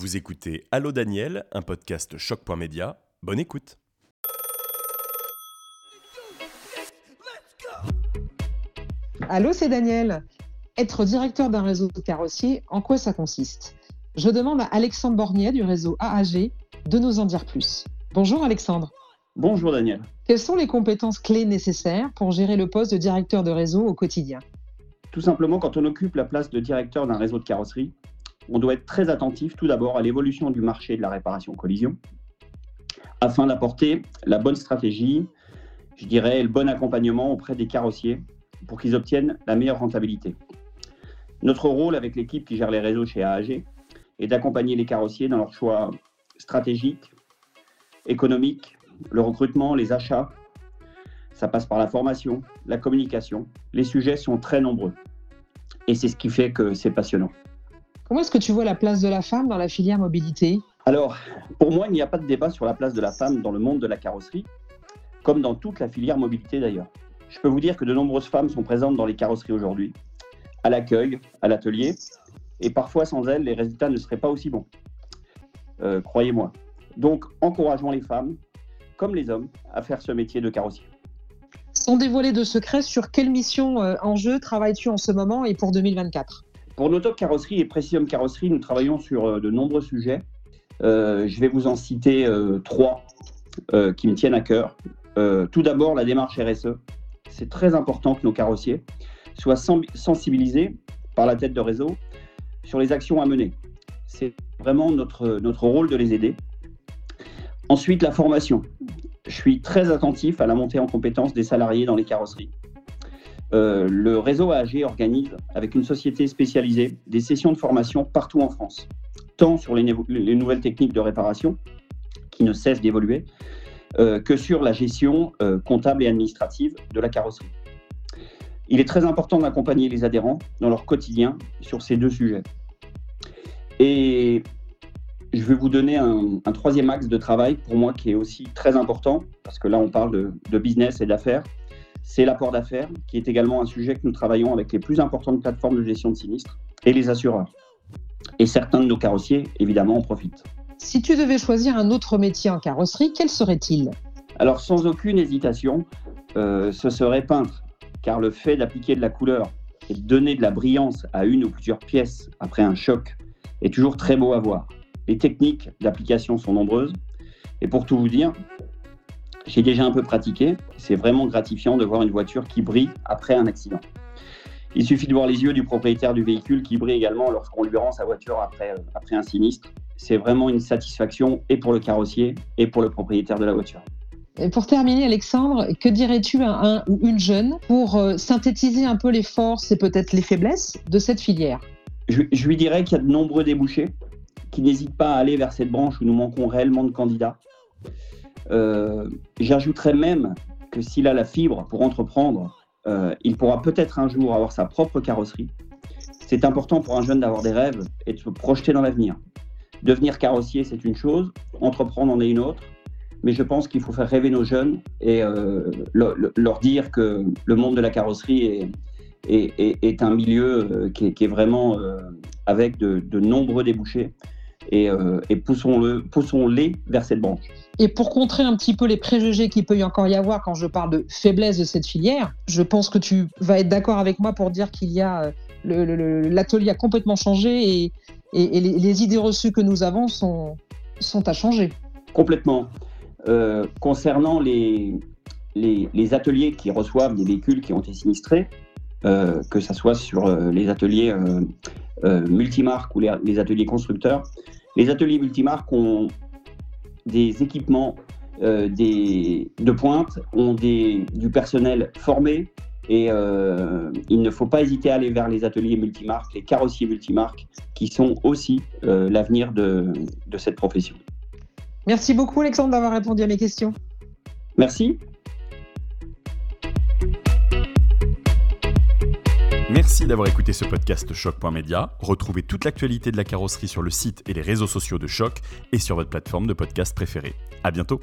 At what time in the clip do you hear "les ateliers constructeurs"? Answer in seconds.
253.00-254.22